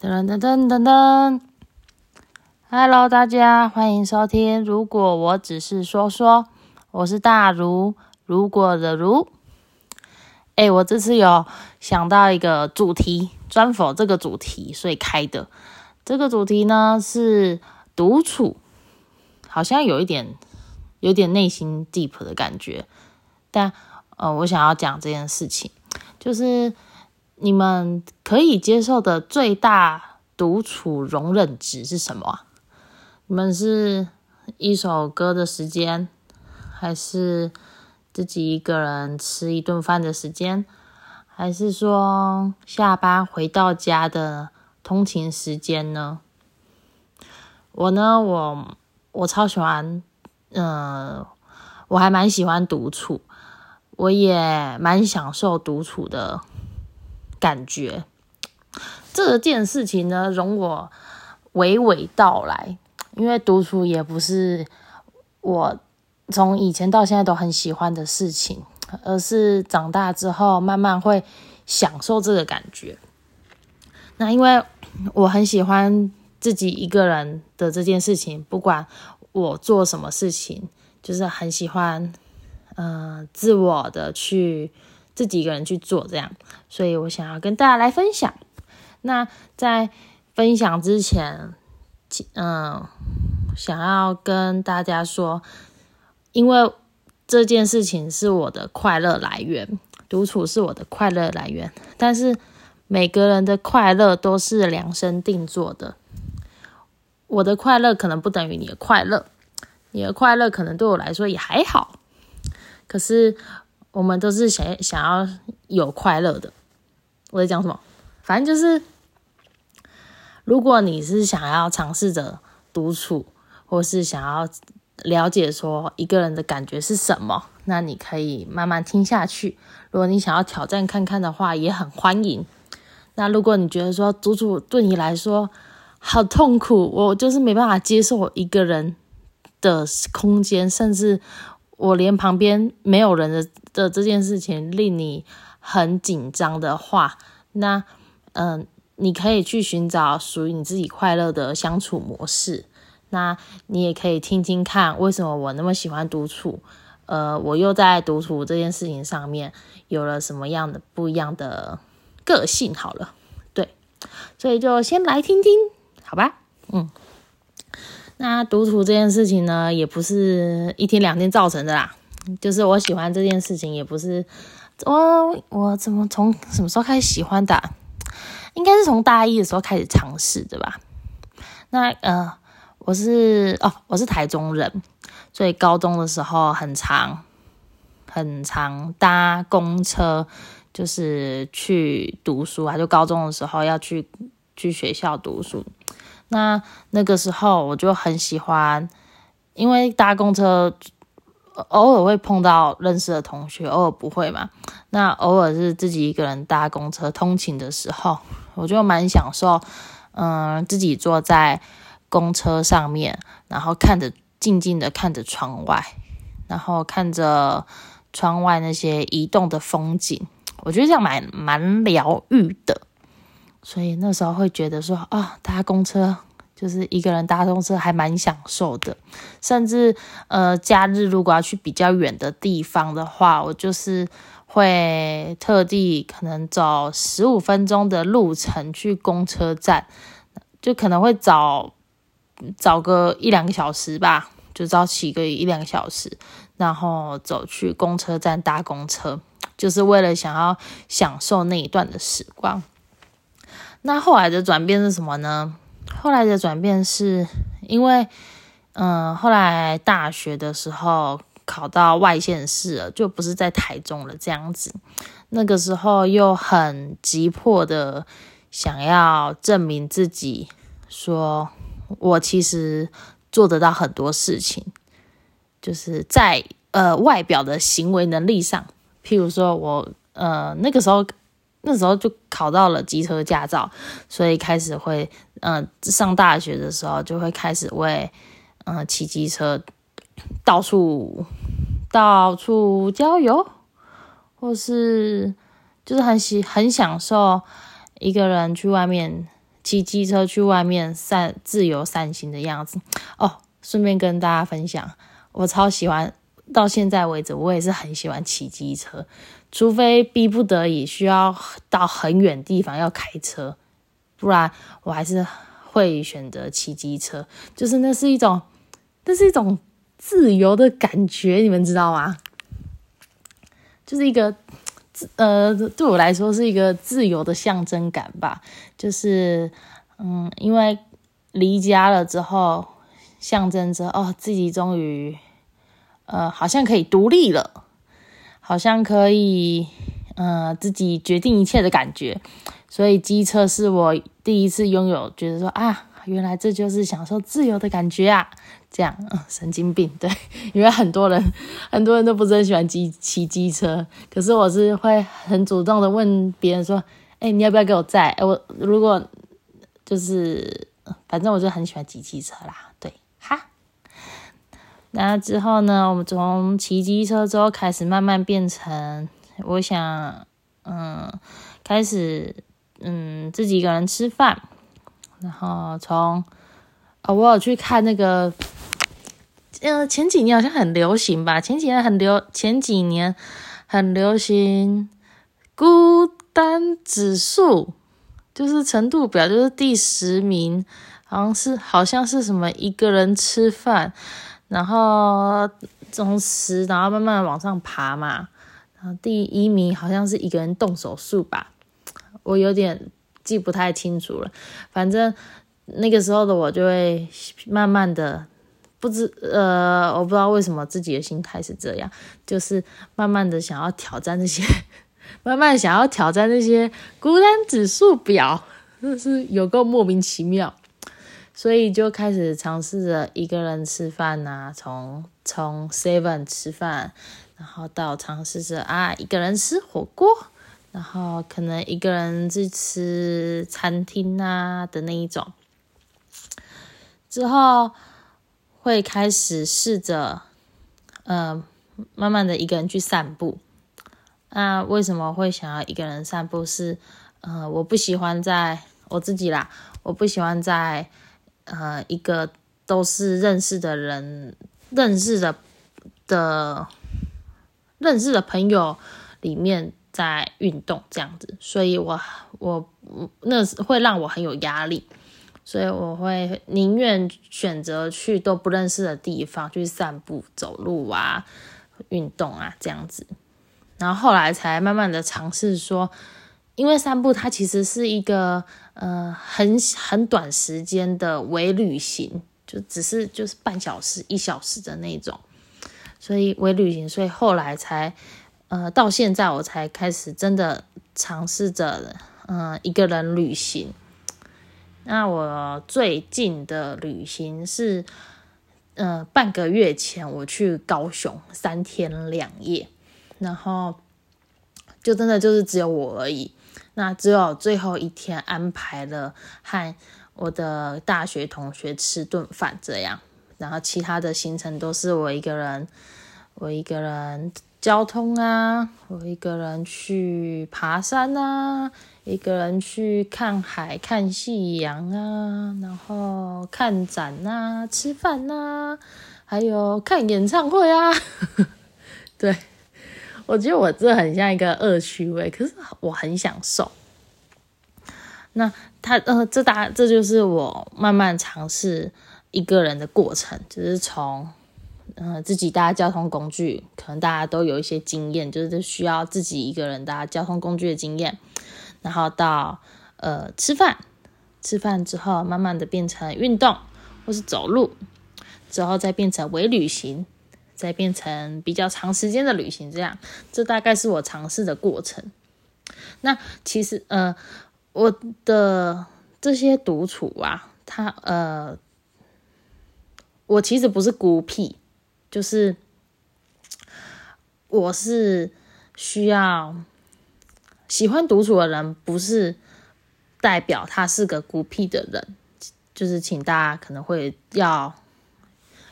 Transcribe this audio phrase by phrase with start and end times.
[0.00, 1.40] 噔噔噔噔噔
[2.70, 4.64] ，Hello，大家欢迎收听。
[4.64, 6.46] 如果我只是说说，
[6.92, 9.26] 我是大如，如果的如。
[10.54, 11.44] 哎，我这次有
[11.80, 15.48] 想到一个主题，专否这个主题，所以开的。
[16.04, 17.60] 这个主题呢是
[17.96, 18.56] 独处，
[19.48, 20.36] 好像有一点
[21.00, 22.86] 有点内心 deep 的感觉。
[23.50, 23.72] 但
[24.16, 25.72] 呃，我想要讲这件事情，
[26.20, 26.72] 就是
[27.40, 32.40] 你们可以接受的最大独处容忍值是什么？
[33.26, 34.08] 你们是
[34.56, 36.08] 一首歌的时间，
[36.72, 37.50] 还是？
[38.10, 40.64] 自己一个人吃一顿饭的时间，
[41.28, 44.48] 还是说下班回到家的
[44.82, 46.18] 通勤时间呢？
[47.70, 48.76] 我呢，我
[49.12, 50.02] 我超喜欢，
[50.50, 51.24] 嗯，
[51.86, 53.20] 我还蛮喜欢独处，
[53.92, 56.40] 我也蛮享受独处的
[57.38, 58.04] 感觉。
[59.12, 60.90] 这件事情呢，容我
[61.54, 62.78] 娓娓道来，
[63.16, 64.66] 因为独处也不是
[65.40, 65.78] 我。
[66.30, 68.62] 从以前到现在都很喜欢的事情，
[69.02, 71.24] 而是长大之后慢慢会
[71.64, 72.98] 享受这个感觉。
[74.18, 74.62] 那因为
[75.14, 78.86] 我很喜欢自己一个人的这件事情，不管
[79.32, 80.68] 我做什么事情，
[81.02, 82.12] 就是很喜欢，
[82.74, 84.70] 呃，自我的去
[85.18, 86.30] 自己一个人去做这样。
[86.68, 88.32] 所以我想要跟大家来分享。
[89.00, 89.90] 那在
[90.36, 91.54] 分享之前，
[92.34, 92.86] 嗯，
[93.56, 95.42] 想要跟大家说。
[96.32, 96.70] 因为
[97.26, 101.72] 这件事情是我的快乐来源，独处是我的快乐来源。
[101.96, 102.36] 但是
[102.86, 105.96] 每个人的快乐都是量身定做的，
[107.26, 109.26] 我的快乐可能不等于你的快乐，
[109.90, 111.98] 你的快乐可能对我来说也还好。
[112.86, 113.36] 可是
[113.92, 115.28] 我们都是想想要
[115.66, 116.52] 有快乐的。
[117.30, 117.80] 我在讲什么？
[118.22, 118.82] 反正就是，
[120.44, 122.40] 如果你是想要尝试着
[122.72, 123.26] 独处，
[123.66, 124.48] 或是想要。
[125.04, 129.56] 了解说一个人的感觉是什么，那你可以慢慢听下去。
[129.92, 132.44] 如果你想要挑战看看的话，也很欢迎。
[133.14, 135.50] 那如果你觉得说独处对你来说
[136.00, 138.96] 好痛苦，我就是没办法接受一个人
[139.60, 141.20] 的空间，甚至
[141.76, 143.46] 我连旁边没有人的
[143.78, 145.24] 的这件事情令你
[145.60, 147.16] 很紧张的话，
[147.52, 147.84] 那
[148.32, 148.66] 嗯，
[148.96, 152.64] 你可以去寻找属于你自己快乐的相处模式。
[153.10, 156.58] 那你也可以听听看，为什么我那么喜欢独处？
[157.06, 159.52] 呃，我又在独处这件事情上面
[159.86, 161.78] 有了什么样的不一样的
[162.24, 162.74] 个性？
[162.74, 163.14] 好了，
[163.54, 163.68] 对，
[164.36, 165.52] 所以就先来听听，
[166.02, 166.40] 好吧？
[166.72, 166.90] 嗯，
[168.16, 171.94] 那独处这件事情呢，也不是一天两天造成的啦。
[172.40, 174.24] 就是我喜欢这件事情，也不是
[174.84, 177.62] 我我怎么从什么时候开始喜欢的？
[178.54, 180.80] 应该是从大一的时候开始尝试的吧？
[181.70, 182.32] 那呃。
[182.80, 184.82] 我是哦，我是台中人，
[185.30, 187.22] 所以高中的时候很长
[188.10, 190.26] 很长搭公车，
[190.72, 192.78] 就是去读书啊。
[192.78, 194.08] 就高中的时候要去
[194.56, 195.66] 去学校读书，
[196.28, 198.88] 那那个时候我就很喜欢，
[199.52, 200.74] 因为搭公车
[201.68, 204.50] 偶尔会碰到认识的同学，偶尔不会嘛。
[204.90, 208.18] 那偶尔是自己一个人搭公车通勤的时候，
[208.54, 209.60] 我就蛮享受，
[210.12, 211.60] 嗯，自己坐在。
[212.10, 214.10] 公车上面，然后看着
[214.40, 215.84] 静静的看着窗外，
[216.46, 217.66] 然后看着
[218.14, 220.26] 窗外那些移动的风景，
[220.62, 222.80] 我觉得这样蛮蛮疗愈的。
[223.62, 226.16] 所以那时候会觉得说啊，搭公车
[226.58, 228.96] 就是一个人搭公车还蛮享受的。
[229.40, 229.94] 甚至
[230.26, 234.08] 呃，假日如果要去比较远的地方的话，我就是
[234.46, 239.86] 会特地可能走十五分钟的路程去公车站，
[240.60, 241.74] 就可能会找。
[242.56, 246.16] 找个一两个小时吧，就早起个一两个小时，
[246.56, 249.20] 然后走去公车站搭公车，
[249.56, 252.62] 就是为了想要享受那一段的时光。
[253.82, 255.56] 那后来的转变是什么呢？
[256.00, 257.26] 后来的转变是
[257.62, 258.06] 因为，
[258.72, 264.72] 嗯，后来大学的时候考到外县市了，就不是在台中了，这样子。
[265.30, 268.06] 那个时候又很急迫的
[268.50, 270.48] 想要证明自己，
[270.88, 271.48] 说。
[272.00, 272.90] 我其实
[273.32, 274.62] 做得到很多事情，
[275.62, 278.66] 就是在呃外表的行为能力上，
[279.02, 281.06] 譬如说我呃那个时候
[281.62, 283.70] 那时候就考到了机车驾照，
[284.06, 285.10] 所以开始会
[285.40, 288.10] 嗯上大学的时候就会开始为
[288.64, 289.62] 嗯骑机车
[290.44, 291.24] 到处
[291.90, 293.46] 到处郊游，
[294.34, 295.34] 或是
[295.84, 297.42] 就是很喜很享受
[297.98, 299.28] 一个人去外面。
[299.64, 302.80] 骑机车去外面散自由散心的样子
[303.18, 303.36] 哦。
[303.60, 304.92] 顺便跟大家分享，
[305.32, 306.14] 我超喜欢，
[306.54, 309.04] 到现在为止我也是很喜欢骑机车，
[309.52, 311.36] 除非逼不得已需要
[311.68, 313.58] 到很远地方要开车，
[314.18, 314.50] 不然
[314.82, 315.26] 我还是
[315.70, 317.26] 会选择骑机车。
[317.56, 318.42] 就是那是一种，
[319.04, 319.58] 那是一种
[319.96, 322.16] 自由的感觉，你们知道吗？
[323.86, 324.34] 就是一个
[324.92, 325.08] 自。
[325.16, 328.42] 呃，对我来说是一个自由的象征感吧，
[328.76, 329.50] 就是，
[329.98, 330.76] 嗯，因为
[331.30, 332.66] 离家了之后，
[333.20, 335.16] 象征着哦，自己终于，
[336.06, 337.64] 呃，好像可以独立了，
[338.40, 339.68] 好像可以，
[340.16, 342.20] 呃，自己决定一切的感觉，
[342.68, 345.84] 所以机车是我第一次拥有，觉得说啊。
[346.04, 348.30] 原来这就是享受自由的感觉啊！
[348.70, 348.96] 这样，
[349.28, 350.10] 神经病，对，
[350.54, 351.22] 因为很多人，
[351.70, 356.82] 很多人都不是很喜欢骑骑机车，可是我是会很主动的问别人说
[357.20, 359.06] ：“哎，你要不要给我载？”我如果
[359.84, 360.68] 就是，
[361.08, 363.50] 反正我就很喜欢骑机车啦，对，哈。
[364.92, 369.06] 那之后呢，我们从骑机车之后开始慢慢变成，
[369.44, 370.26] 我想，
[370.64, 371.12] 嗯，
[371.62, 372.34] 开始，
[372.80, 374.42] 嗯，自己一个人吃饭。
[375.20, 376.22] 然后从，
[377.02, 378.32] 哦，我有去看那个，
[379.62, 381.40] 呃，前几年好像很流行吧？
[381.40, 383.16] 前几年很流，前几年
[383.66, 384.88] 很流行
[385.56, 387.74] 孤单指数，
[388.32, 390.64] 就是程度表，就是第十名，
[391.04, 393.92] 好像是好像是什么一个人吃饭，
[394.46, 395.50] 然后
[395.90, 398.28] 从十，然后慢慢往上爬嘛，
[398.76, 401.48] 然后第一名好像是一个人动手术吧，
[402.28, 402.90] 我有点。
[403.24, 404.32] 记不太清楚了，
[404.70, 405.12] 反正
[405.66, 407.06] 那个时候的我就会
[407.44, 408.24] 慢慢的
[408.80, 411.90] 不知呃，我不知道为什么自己的心态是这样，
[412.24, 412.64] 就是
[412.94, 414.42] 慢慢的想要挑战那些，
[415.22, 418.42] 慢慢想要挑战那些孤单指数表，
[418.80, 420.54] 就是有够莫名其妙，
[421.34, 426.92] 所以就开始尝试着一个人吃饭呐，从从 seven 吃饭，
[427.36, 430.08] 然后到尝试着啊一个人吃火锅。
[430.70, 435.32] 然后可能一个人去吃餐厅啊的那一种，
[437.08, 437.72] 之后
[438.60, 440.22] 会开始试着，
[441.04, 441.42] 呃，
[441.94, 443.38] 慢慢的一个人去散步。
[444.30, 446.44] 那为什么会想要一个人散步？
[446.44, 446.76] 是，
[447.22, 449.48] 呃，我不喜欢在我自己啦，
[449.82, 450.90] 我不喜欢在
[451.44, 452.30] 呃一个
[452.66, 454.36] 都是认识的人、
[454.68, 455.34] 认识的
[456.06, 456.68] 的、
[457.78, 458.76] 认识的朋友
[459.22, 459.72] 里面。
[459.98, 462.00] 在运动这样子，所以我
[462.38, 462.70] 我
[463.22, 464.86] 那会让我很有压力，
[465.44, 471.26] 所以我会宁愿选择去都不认识的地方去散步、走路啊、
[471.88, 473.08] 运动啊这样子。
[473.76, 475.90] 然后后来才慢慢的尝试说，
[476.54, 478.44] 因为散步它其实是一个
[478.74, 485.18] 呃很很短时间的微旅行，就只是就是半小时、一小时的那种，
[485.98, 487.96] 所以微旅行，所以后来才。
[488.48, 490.64] 呃，到现在我才开始真的
[490.94, 491.94] 尝试着，
[492.26, 493.74] 嗯，一个人旅行。
[494.84, 497.84] 那我最近的旅行是，
[498.74, 502.68] 呃，半个月前我去高雄三天两夜，
[503.18, 503.74] 然后
[504.82, 506.32] 就真的就是只有我而已。
[506.72, 509.74] 那只有最后一天安排了和
[510.14, 512.98] 我的大学同学吃顿饭这样，
[513.36, 515.68] 然后其他的行程都是我一个人，
[516.36, 517.30] 我一个人。
[517.68, 521.70] 交通啊，我一个人去爬山啊，
[522.04, 528.78] 一个人去看海、看夕阳啊，然后看展啊，吃饭啊，
[529.26, 530.90] 还有看演唱会啊。
[532.16, 532.34] 对，
[533.26, 536.72] 我觉得我这很像一个恶趣味，可是我很享受。
[538.32, 541.92] 那他呃，这大这就是我慢慢尝试
[542.30, 544.26] 一个人的过程，就是从。
[545.00, 551.18] 嗯，自己搭交通工具，可能大家都有一些经验，就是需要自己一个人搭交通工具的经验。
[551.82, 552.60] 然后到
[552.96, 553.78] 呃吃饭，
[554.42, 556.56] 吃饭之后慢慢的变成运动
[557.06, 557.70] 或是走路，
[558.50, 560.04] 之后再变成微旅行，
[560.56, 562.72] 再变成比较长时间的旅行。
[562.72, 562.98] 这样，
[563.30, 565.12] 这大概是我尝试的过程。
[566.00, 567.14] 那其实呃，
[567.72, 568.86] 我的
[569.20, 571.56] 这些独处啊，他呃，
[573.26, 574.56] 我其实不是孤僻。
[575.10, 575.56] 就是
[577.48, 578.30] 我是
[578.76, 579.56] 需要
[580.68, 582.36] 喜欢独处的人，不是
[583.20, 585.16] 代表他是个孤僻的人。
[585.74, 587.72] 就是请大家可能会要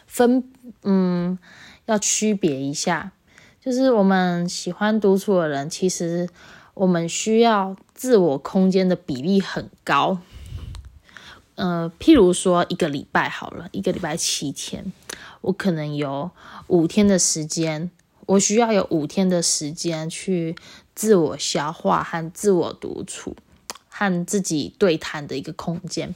[0.09, 0.51] 分，
[0.83, 1.39] 嗯，
[1.85, 3.13] 要区别一下。
[3.61, 6.29] 就是我们喜欢独处的人，其实
[6.75, 10.19] 我们需要自我空间的比例很高。
[11.57, 14.93] 呃，譬如说一个礼拜好了，一个礼拜七天，
[15.41, 16.31] 我可能有
[16.69, 17.91] 五天的时间，
[18.27, 20.55] 我需要有五天的时间去
[20.95, 23.35] 自我消化和自我独处，
[23.89, 26.15] 和自己对谈的一个空间。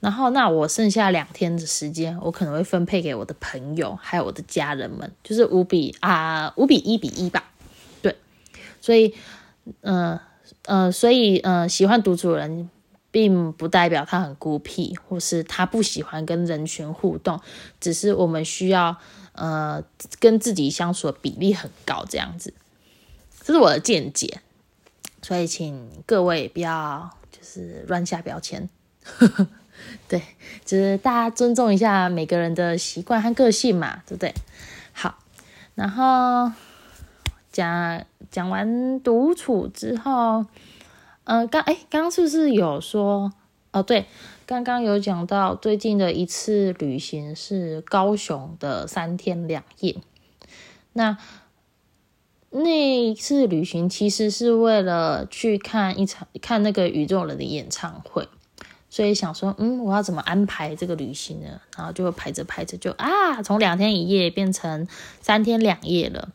[0.00, 7.44] 然后，那我剩下两天的时间，我可能会分配给我的朋友，还有我的家人们，就是五比啊，五比一比一吧。
[8.02, 8.16] 对，
[8.80, 9.14] 所以，
[9.82, 10.18] 嗯
[10.64, 12.68] 呃，所以，呃，喜欢独处的人，
[13.12, 17.40] 并不代表他很孤僻，或是他不喜欢跟人群互动，
[17.78, 18.96] 只是我们需要，
[19.34, 19.84] 呃，
[20.18, 22.52] 跟自己相处的比例很高，这样子。
[23.44, 24.40] 这是我的见解，
[25.20, 28.68] 所以请各位不要就是乱下标签。
[30.08, 30.22] 对，
[30.64, 34.32] 就是大家尊重一下每个人的习惯和个性嘛，对不对？
[34.92, 35.18] 好，
[35.74, 36.52] 然后
[37.50, 40.46] 讲讲完独处之后，
[41.24, 43.32] 呃，刚哎，刚刚是不是有说？
[43.70, 44.06] 哦，对，
[44.44, 49.96] 刚刚有讲到最近的一次旅行是高雄的三天两夜。
[50.92, 51.16] 那
[52.50, 58.28] 那次旅行其实是为了去看一场看那个宇宙人的演唱会。
[58.90, 61.62] 所以想说，嗯，我要怎么安排这个旅行呢？
[61.74, 64.86] 然后就排着排着，就啊，从两天一夜变成
[65.22, 66.28] 三天两夜了，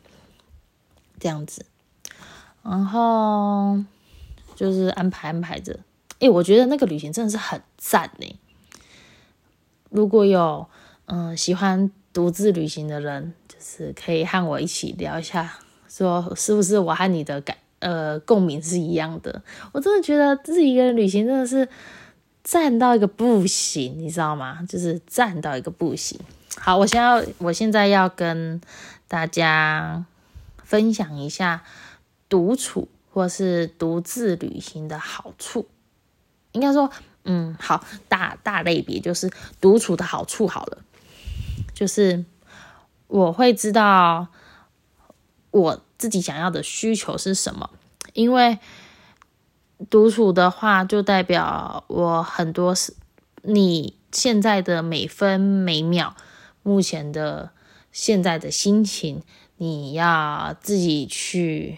[1.20, 1.68] 这样子。
[2.64, 3.78] 然后
[4.58, 5.80] 就是安排安排着，
[6.20, 8.40] 诶，我觉得那个旅行真的是很赞呢。
[9.90, 10.68] 如果有
[11.06, 19.44] 嗯喜欢独自旅行的人，就是可以和我一起聊一下，说是不是我和你的感呃共鸣是一样的？
[19.72, 21.70] 我真的觉得自己一个人旅行真的是。
[22.44, 24.66] 赞到一个不行，你知道吗？
[24.70, 26.18] 就是赞到一个不行。
[26.58, 28.62] 好，我现在我现在要跟
[29.10, 30.06] 大家
[30.64, 31.62] 分享一下
[32.30, 35.68] 独处或是独自旅行的好处。
[36.52, 36.92] 应该说，
[37.24, 40.84] 嗯，好，大大类别就是独处的好处好了。
[41.74, 42.26] 就是
[43.08, 44.28] 我会知道
[45.50, 47.72] 我自己想要的需求是什么，
[48.14, 48.60] 因为。
[49.92, 52.96] 独处的话，就代表我很多是
[53.44, 56.16] 你现在的每分每秒，
[56.64, 57.52] 目前的
[57.92, 59.22] 现在的心情，
[59.58, 61.78] 你要自己去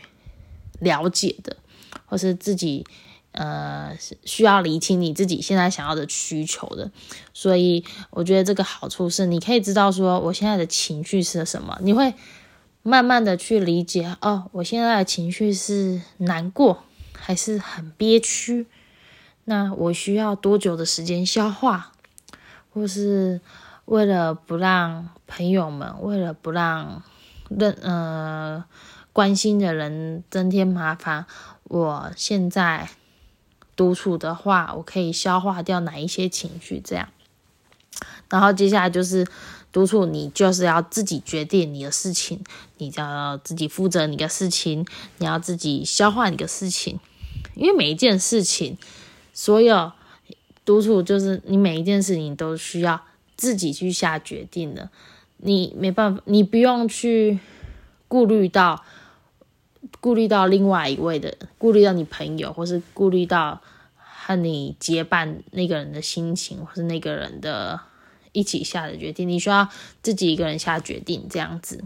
[0.80, 1.58] 了解的，
[2.06, 2.86] 或是自己
[3.32, 6.92] 呃需要理清你自己现在想要的需求的。
[7.34, 12.14] 所以我觉得这个好处是，你可以知道说我现在的情绪是什么，你会
[12.84, 16.84] 慢慢的去理解哦，我现在的情绪是难过。
[17.22, 18.66] 还是很憋屈，
[19.44, 21.92] 那我需要多久的时间消化？
[22.74, 23.42] 或是
[23.86, 27.04] 为了不让朋友们，为了不让
[27.50, 28.64] 认呃
[29.12, 31.26] 关心的人增添麻烦，
[31.64, 32.90] 我现在
[33.76, 36.80] 独处的话，我可以消化掉哪一些情绪？
[36.80, 37.10] 这样，
[38.30, 39.28] 然后接下来就是
[39.72, 42.44] 独处，你就是要自己决定你的事情，
[42.78, 44.86] 你要自己负责你的事情，
[45.18, 47.00] 你要自己消化你的事情。
[47.56, 48.78] 因为每一件事情，
[49.34, 49.92] 所有
[50.64, 53.02] 独处就是你每一件事情都需要
[53.36, 54.90] 自己去下决定的，
[55.38, 57.40] 你没办法，你不用去
[58.08, 58.84] 顾虑到
[60.00, 63.62] 顾虑到另外一位的，顾虑到你朋友，或是顾虑到
[63.98, 67.80] 和你结伴那个人的心情，或是那个人的
[68.32, 69.68] 一起下的决定，你需要
[70.02, 71.84] 自己一个人下决定这样子，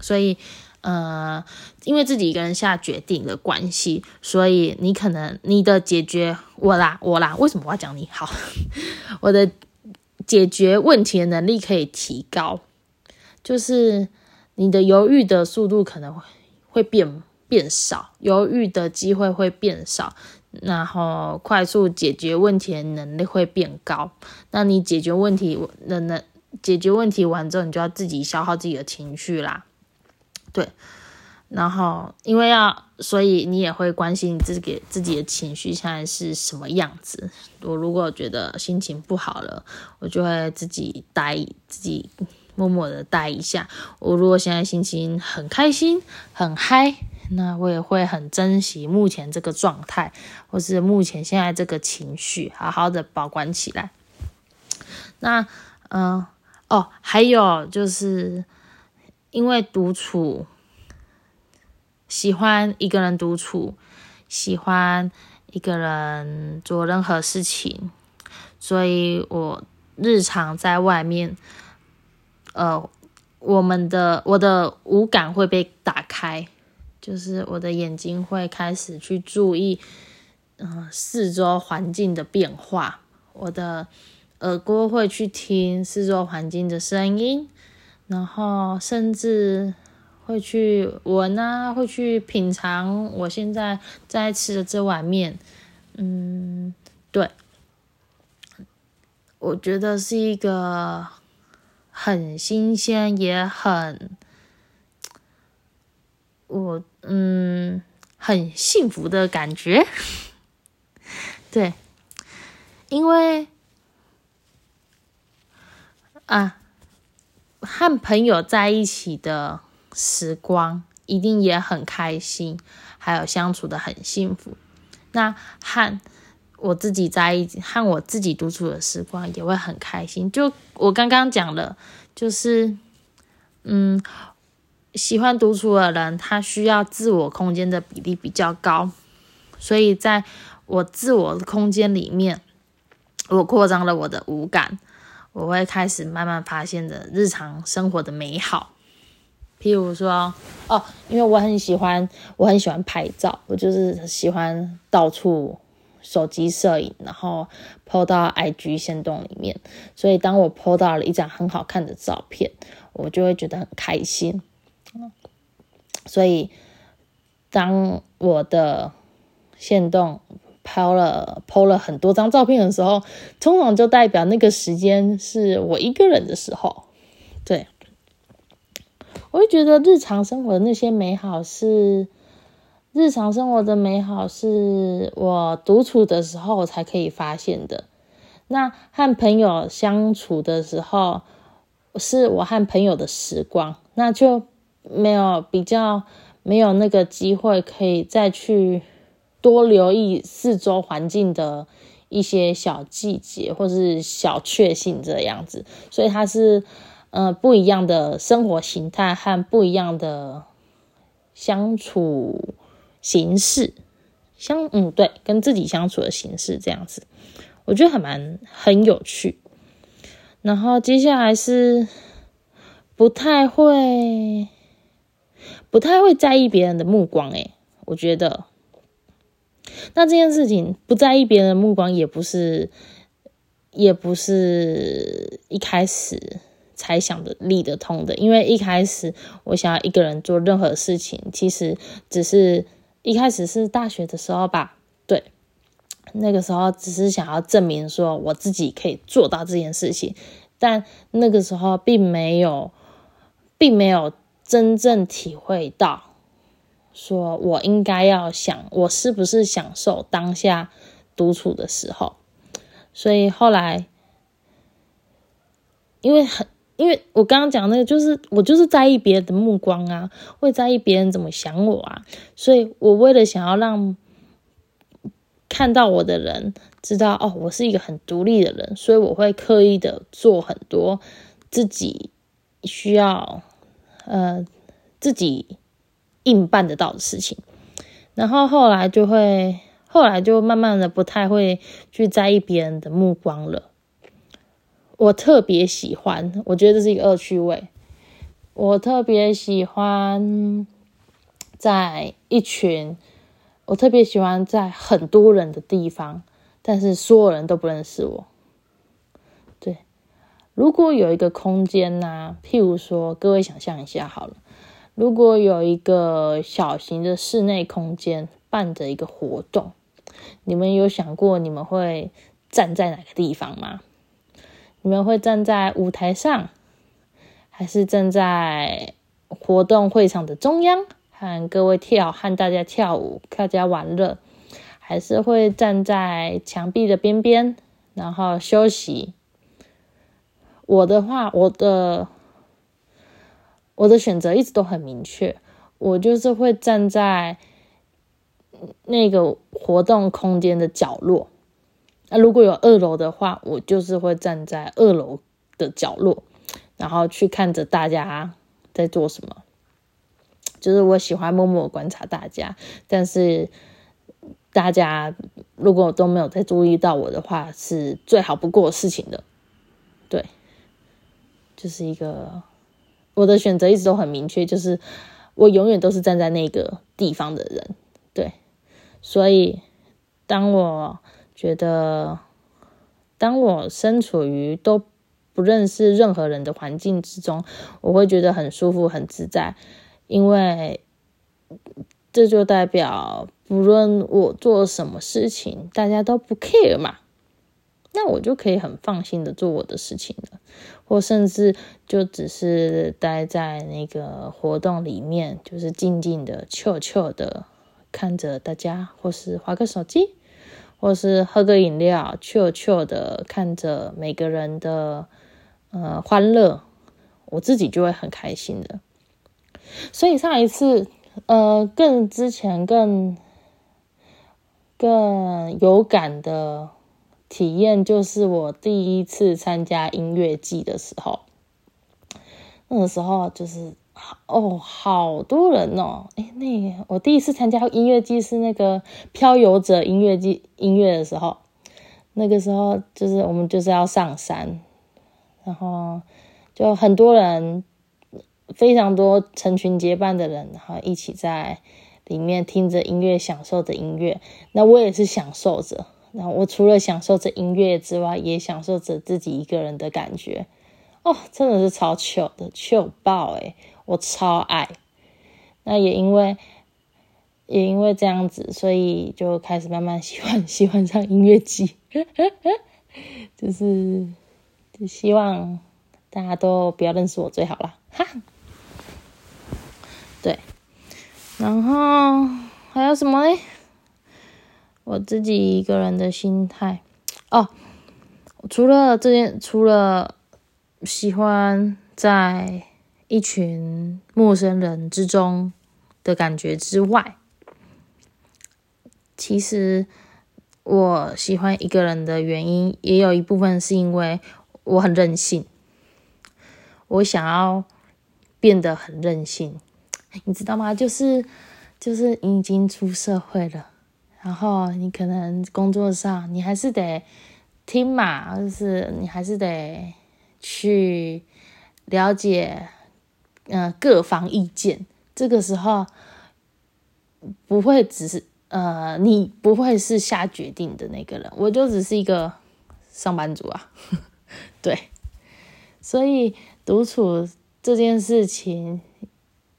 [0.00, 0.36] 所以。
[0.82, 1.44] 呃，
[1.82, 8.30] 因为自己一个人下决定的关系，所以你可能你的解决我啦，我啦，为什么我要讲你好？
[9.20, 9.50] 我的
[10.28, 12.60] 解决问题的能力可以提高，
[13.42, 14.06] 就是
[14.54, 16.22] 你的犹豫的速度可能会
[16.68, 20.14] 会变变少，犹豫的机会会变少，
[20.50, 24.10] 然后快速解决问题的能力会变高。
[24.50, 26.22] 那你解决问题的能
[26.62, 29.64] 解决问题完之后，你就要自己消耗自己的情绪啦。
[30.52, 30.68] 对，
[31.48, 37.30] 然后因为要，所以你也会关心自己自己的情绪现在是什么样子。
[37.60, 39.64] 我如果觉得心情不好了，
[39.98, 41.36] 我就会自己待，
[41.68, 42.08] 自己
[42.54, 43.68] 默默的待一下。
[43.98, 46.00] 我如果现在心情很开心、
[46.32, 46.96] 很嗨，
[47.30, 50.12] 那我也会很珍惜目前这个状态，
[50.48, 53.90] 或是目前现在这个情绪，好好的保管起来。
[55.20, 55.46] 那，
[55.88, 56.26] 嗯，
[56.68, 58.44] 哦，还有就是。
[59.32, 60.46] 因为独处，
[62.08, 63.74] 喜欢一个人独处，
[64.28, 65.10] 喜欢
[65.50, 67.90] 一个人做任何事情，
[68.58, 69.62] 所以我
[69.96, 71.36] 日常在外面，
[72.54, 72.88] 呃，
[73.40, 76.48] 我们的我的五感会被打开，
[77.06, 79.78] 就是我的眼睛会开始去注意，
[80.56, 82.98] 嗯，四周环境的变化，
[83.32, 83.86] 我的
[84.40, 87.48] 耳朵会去听四周环境的声音，
[88.08, 89.72] 然后甚至
[90.24, 95.38] 会去闻啊，会去品尝我现在在吃的这碗面。
[95.94, 96.74] 嗯，
[97.12, 97.30] 对，
[99.38, 101.06] 我觉得是一个
[101.92, 104.10] 很新鲜，也很
[106.46, 107.82] 我嗯
[108.16, 109.86] 很幸福的感觉。
[111.50, 111.74] 对，
[112.88, 113.48] 因为。
[116.26, 116.56] 啊，
[117.60, 119.60] 和朋友在一起的
[119.92, 122.58] 时光一定也很开心，
[122.98, 124.56] 还有相处的很幸福。
[125.12, 126.00] 那和
[126.56, 130.28] 我自己在一起，和我自己独处的时光也会很开心。
[130.32, 131.76] 就我刚刚讲的，
[132.16, 132.76] 就是
[133.62, 134.02] 嗯，
[134.96, 138.90] 喜欢独处的人，他需要自我空间的比例比较高，
[139.58, 140.24] 所以在
[140.64, 142.40] 我自我空间里面，
[143.28, 144.78] 我扩张了我的五感。
[145.32, 148.70] 我会开始慢慢发现的日常生活的美好，
[149.60, 150.32] 譬如说，
[150.66, 155.58] 哦，因为我很喜欢，我很喜欢拍照，我就是喜欢到处
[156.00, 157.46] 手机摄影，然后
[157.86, 159.60] PO 到 IG 线动里面，
[159.94, 162.50] 所以当我 PO 到了一张很好看的照片，
[162.94, 164.40] 我就会觉得很开心。
[166.04, 166.50] 所以，
[167.50, 168.92] 当我的
[169.56, 170.20] 线动。
[170.68, 173.00] 抛了抛了很多张照片的时候，
[173.38, 176.82] 通常就代表那个时间是我一个人的时候。
[177.44, 177.68] 对，
[179.30, 182.08] 我会觉得日常生活的那些美好是
[182.92, 187.84] 日常生活的美好，是我独处的时候才可以发现的。
[188.48, 191.22] 那和朋友相处的时候，
[191.94, 194.42] 是我和朋友的时光，那就
[194.90, 196.02] 没有比较
[196.42, 198.82] 没有那个机会可以再去。
[199.42, 201.68] 多留意四周环境的
[202.08, 206.64] 一些小细节，或是小确幸这样子，所以它是
[207.10, 210.46] 呃不一样的生活形态和不一样的
[211.32, 212.56] 相处
[213.00, 213.72] 形式，
[214.36, 217.06] 相嗯对，跟自己相处的形式这样子，
[217.66, 219.38] 我觉得还蛮很有趣。
[220.42, 221.86] 然后接下来是
[222.96, 224.48] 不太会
[225.70, 227.52] 不太会在意别人的目光，诶，
[227.86, 228.44] 我觉得。
[229.94, 232.70] 那这件事情不在意别人的目光，也不是，
[233.72, 236.38] 也不是一开始
[236.74, 238.14] 才想的立得通的。
[238.14, 239.12] 因为一开始
[239.44, 241.76] 我想要一个人做任何事情，其实
[242.08, 242.64] 只是
[243.02, 244.78] 一开始是大学的时候吧。
[245.06, 245.24] 对，
[246.12, 250.14] 那个时候只是想要证明说我自己可以做到这件事情，
[250.58, 252.70] 但那个时候并没有，
[253.58, 254.12] 并没有
[254.46, 256.04] 真正体会到。
[256.92, 260.70] 说我应该要想，我是不是享受当下
[261.14, 262.16] 独处的时候？
[262.94, 263.86] 所以后来，
[266.00, 273.94] 因为很，因为我刚刚讲那个，就是我就是在意别人的目光啊，会在意别人怎么想我啊，所以我为了想要让
[275.50, 280.98] 看到我的人知道，哦，我是一个很独立的人，所以我会刻意的做很多
[281.50, 282.08] 自己
[282.64, 283.42] 需要，
[284.06, 284.44] 呃，
[284.98, 285.58] 自己。
[286.26, 287.38] 硬办得到的事情，
[288.16, 291.60] 然后后来就会，后来就慢慢的不太会
[291.92, 293.70] 去在意别人的目光了。
[294.96, 297.68] 我特别喜欢，我觉得这是一个恶趣味。
[298.54, 300.66] 我特别喜欢
[301.56, 302.96] 在一群，
[303.66, 306.24] 我特别喜欢在很多人的地方，
[306.60, 308.26] 但是所有人都不认识我。
[310.56, 314.32] 如果有一个空间呢，譬如说，各位想象一下好了。
[314.94, 319.72] 如果有一个小型的室内空间办着一个活动，
[320.44, 322.10] 你们有想过你们会
[322.48, 323.80] 站在哪个地方吗？
[324.80, 326.48] 你们会站在舞台上，
[327.50, 328.94] 还是站在
[329.28, 334.16] 活动会场的中央，和各位跳，和大家跳舞，大家玩乐，
[334.78, 337.56] 还是会站在墙壁的边边，
[337.92, 339.12] 然后休息？
[340.66, 342.08] 我的话，我的。
[343.78, 345.36] 我的选择一直都很明确，
[345.76, 347.36] 我就是会站在
[348.86, 351.28] 那个活动空间的角落。
[352.08, 355.20] 那如果有二楼的话，我就是会站在二楼
[355.58, 356.22] 的角落，
[356.78, 358.32] 然后去看着大家
[358.72, 359.42] 在做什么。
[360.58, 362.56] 就是我喜欢默默观察大家，
[362.88, 363.50] 但是
[364.54, 365.14] 大家
[365.54, 369.22] 如果都没有在注意到我的话，是最好不过的事情的。
[370.08, 370.24] 对，
[371.56, 372.42] 就是一个。
[373.14, 374.78] 我的选择一直都很明确，就是
[375.34, 377.74] 我永远都是站在那个地方的人，
[378.12, 378.32] 对。
[379.00, 379.62] 所以，
[380.26, 380.98] 当我
[381.34, 382.18] 觉得，
[383.16, 384.82] 当我身处于都
[385.32, 387.42] 不认识任何人的环境之中，
[387.80, 389.56] 我会觉得很舒服、很自在，
[390.08, 390.84] 因为
[392.12, 396.98] 这就代表不论我做什么事情，大家都不 care 嘛。
[397.98, 400.38] 那我就可以很放心的做我的事情了，
[400.84, 401.56] 或甚至
[401.86, 407.46] 就只是待在那个活动里面，就是静静的、悄悄的
[407.90, 410.14] 看着大家，或是划个手机，
[410.78, 415.06] 或是喝个饮料，悄悄的看着每个人的
[415.70, 416.64] 呃欢乐，
[417.24, 418.80] 我自己就会很开心的。
[419.90, 420.86] 所以上一次，
[421.24, 423.16] 呃，更之前更
[424.76, 426.68] 更有感的。
[427.28, 431.20] 体验就是我第一次参加音乐季的时候，
[432.68, 433.74] 那个时候就是
[434.26, 441.38] 哦，好多人哦，哎，那我第一次参加音乐季是那个漂游者音乐季音乐的时候，
[442.12, 444.60] 那个时候就是我们就是要上山，
[445.44, 446.02] 然后
[446.54, 447.64] 就很多人，
[448.54, 451.58] 非常多成群结伴的人，然后一起在
[452.06, 454.20] 里面听着音乐，享受着音乐，
[454.52, 455.86] 那我也是享受着。
[456.18, 460.46] 那我除了享受着音乐之外，也享受着自己一个人的感觉
[461.02, 464.70] 哦，真的是超糗的，糗爆诶我超爱。
[465.64, 466.38] 那也因为
[467.44, 471.76] 也因为这样子，所以就开始慢慢 喜欢喜欢上音乐剧，
[473.36, 474.08] 就是
[474.72, 475.58] 就希望
[476.08, 478.06] 大家都不要认识我最好了哈。
[480.22, 480.38] 对，
[481.36, 482.26] 然后
[482.72, 483.38] 还有什么嘞？
[484.86, 486.80] 我自己一个人的心态
[487.28, 487.48] 哦，
[488.48, 490.14] 除了这件，除了
[490.84, 492.62] 喜欢在
[493.08, 495.52] 一群陌生人之中
[496.04, 497.16] 的感觉之外，
[499.16, 499.86] 其实
[500.62, 504.20] 我喜欢一个人的原因，也有一部分是因为
[504.62, 505.44] 我很任性，
[506.86, 507.64] 我想要
[508.38, 509.58] 变得很任性，
[510.22, 510.72] 你知道吗？
[510.72, 511.24] 就是
[511.80, 513.70] 就是你已经出社会了。
[514.26, 517.00] 然后你可能工作上，你还是得
[517.64, 519.94] 听嘛，就是你还是得
[520.40, 521.22] 去
[521.84, 522.68] 了解，
[523.44, 524.84] 呃，各方意见。
[525.14, 525.86] 这个时候
[527.46, 532.32] 不会只是呃，你不会是下决定的那个人，我就只是一个
[532.90, 533.70] 上班族啊。
[534.60, 534.76] 对，
[535.80, 536.34] 所以
[536.64, 537.28] 独处
[537.62, 538.80] 这件事情，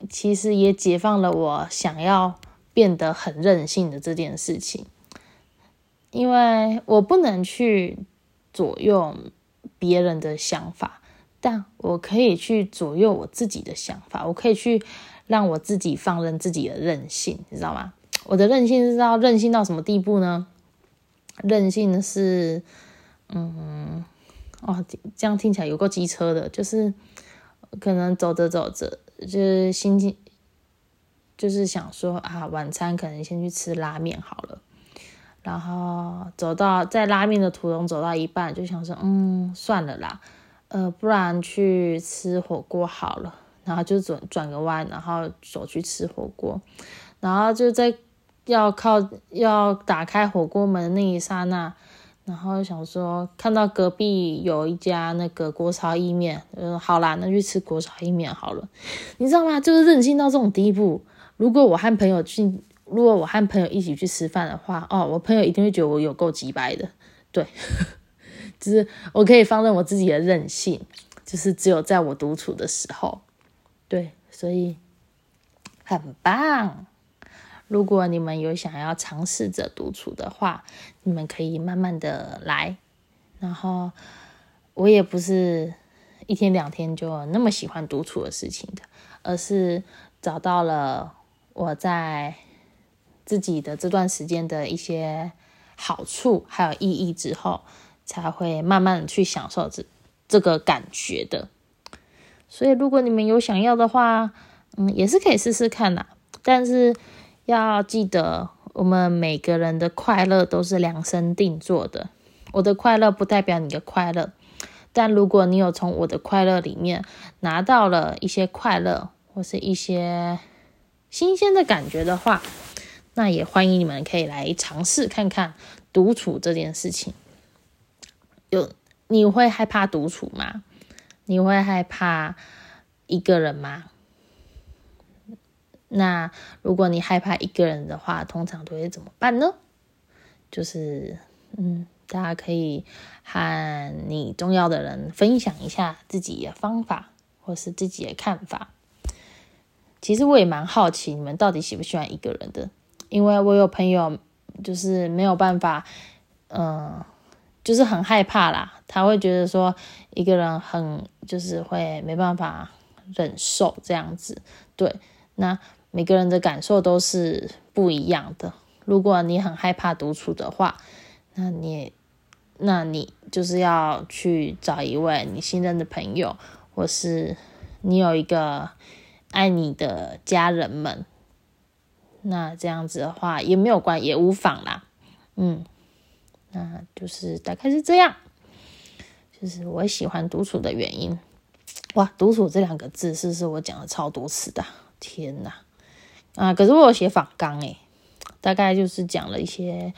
[0.09, 2.37] 其实也解放了我想要。
[2.77, 4.85] 变得很任性的这件事情，
[6.11, 7.97] 因为我不能去
[8.53, 9.17] 左右
[9.79, 11.01] 别人的想法，
[11.41, 14.27] 但我可以去左右我自己的想法。
[14.27, 14.83] 我可以去
[15.25, 17.95] 让我自己放任自己的任性，你知道吗？
[18.25, 20.45] 我的任性是要任性到什么地步呢？
[21.41, 22.61] 任性是，
[23.29, 24.05] 嗯，
[24.61, 24.85] 哦，
[25.15, 26.93] 这样听起来有够机车的，就是
[27.79, 30.15] 可能走着走着，就是心情。
[31.37, 34.59] 就是想说啊，晚餐可能先去吃拉面好了，
[35.43, 40.19] 然后走到在拉面的途中走到一半，就想说，嗯，算了啦，
[40.69, 46.59] 呃，不然去吃火锅好了，然后就转转个弯，然后走去吃火锅，
[47.19, 47.93] 然后就在
[48.45, 51.71] 要靠要打开火锅门的那一刹那，
[52.25, 58.67] 然后想说看到隔壁有一家那个国潮意面，嗯，好啦，那去吃国潮意面好了，
[59.17, 59.59] 你知道吗？
[59.59, 61.03] 就是任性到这种地步。
[61.37, 62.43] 如果我和朋友去，
[62.85, 66.89] 如果我和朋友一起去吃饭的话，哦，我朋友一定会觉得我有够鸡掰的，
[67.31, 67.45] 对，
[68.59, 70.81] 就是我可以放任我自己的任性，
[71.23, 73.21] 就是只有在我独处的时候，
[73.87, 74.77] 对，所以
[75.83, 76.87] 很棒。
[77.67, 80.63] 如果你们有想要尝试着独处的话，
[81.03, 82.77] 你们可以慢慢的来。
[83.39, 83.91] 然后
[84.73, 85.73] 我也不是
[86.25, 88.81] 一天两天就那么喜欢独处的事情的，
[89.21, 89.83] 而是
[90.19, 91.13] 找到了。
[91.57, 92.35] 我在
[93.25, 95.31] 自己的这段时间的一些
[95.75, 97.61] 好处还有意义之后，
[98.05, 99.83] 才会慢慢的去享受这
[100.27, 101.47] 这个感觉的。
[102.47, 104.33] 所以，如果你们有想要的话，
[104.77, 106.05] 嗯，也是可以试试看啦。
[106.43, 106.95] 但是
[107.45, 112.11] 要记得，我们每个人的快乐都是量身定做的。
[112.51, 114.31] 我的快乐不代表你的快乐，
[114.93, 117.03] 但如果你有从我的快乐里面
[117.39, 120.37] 拿到了一些快乐，或是一些。
[121.17, 122.43] 新鲜的感觉的话，
[123.15, 125.55] 那也欢迎你们可以来尝试看看
[125.91, 127.11] 独处这件事情。
[128.51, 128.71] 有
[129.07, 130.63] 你会害怕独处吗？
[131.25, 132.35] 你会害怕
[133.07, 133.85] 一个人吗？
[135.87, 136.29] 那
[136.61, 139.55] 如果你害怕一个人的话，通常都会怎么办呢？
[140.51, 141.17] 就是
[141.57, 142.85] 嗯，大家可以
[143.23, 147.09] 和你重要的人分享一下自己的方法
[147.41, 148.69] 或是自己的看法。
[150.01, 152.69] 其实我也蛮好奇你们到底喜不喜欢一个人的，
[153.09, 154.17] 因为我有朋友
[154.63, 155.83] 就是没有办法，
[156.49, 157.03] 嗯，
[157.63, 159.75] 就是很害怕啦，他会觉得说
[160.13, 162.69] 一个人很就是会没办法
[163.15, 164.41] 忍受这样子。
[164.75, 164.95] 对，
[165.35, 165.57] 那
[165.91, 168.53] 每个人的感受都是不一样的。
[168.85, 170.77] 如果你很害怕独处的话，
[171.33, 171.91] 那你
[172.59, 176.37] 那你就是要去找一位你信任的朋友，
[176.75, 177.35] 或是
[177.81, 178.69] 你有一个。
[179.31, 181.05] 爱你的家人们，
[182.21, 184.85] 那这样子的话也没有关也无妨啦，
[185.35, 185.65] 嗯，
[186.51, 188.15] 那就是大概是这样，
[189.39, 191.17] 就是我喜欢独处的原因。
[191.93, 194.63] 哇，独处这两个字是不是我讲了超多次的？
[194.99, 195.53] 天哪！
[196.35, 197.77] 啊，可是我有写访纲诶，
[198.41, 199.93] 大概就是讲了一些，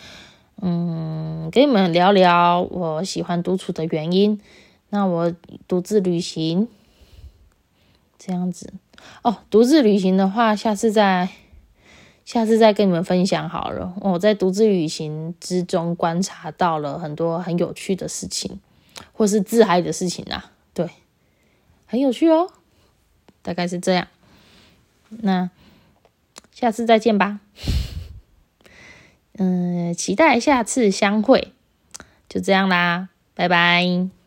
[0.61, 4.41] 嗯，跟你们聊聊我喜欢独处的原因。
[4.89, 5.33] 那我
[5.67, 6.67] 独自旅行，
[8.17, 8.73] 这样子。
[9.23, 11.29] 哦，独自旅行的话，下次再
[12.25, 13.93] 下次再跟你们分享好了。
[14.01, 18.59] 我在独自旅行之中观察到了很多很有趣的事情，
[19.11, 20.89] 或是自嗨的事情啊，对，
[21.85, 22.51] 很有趣哦。
[23.41, 24.07] 大概是这样，
[25.09, 25.49] 那
[26.51, 27.39] 下次再见吧。
[29.37, 31.53] 嗯，期待下次相会。
[32.27, 34.18] 就这样啦，拜拜。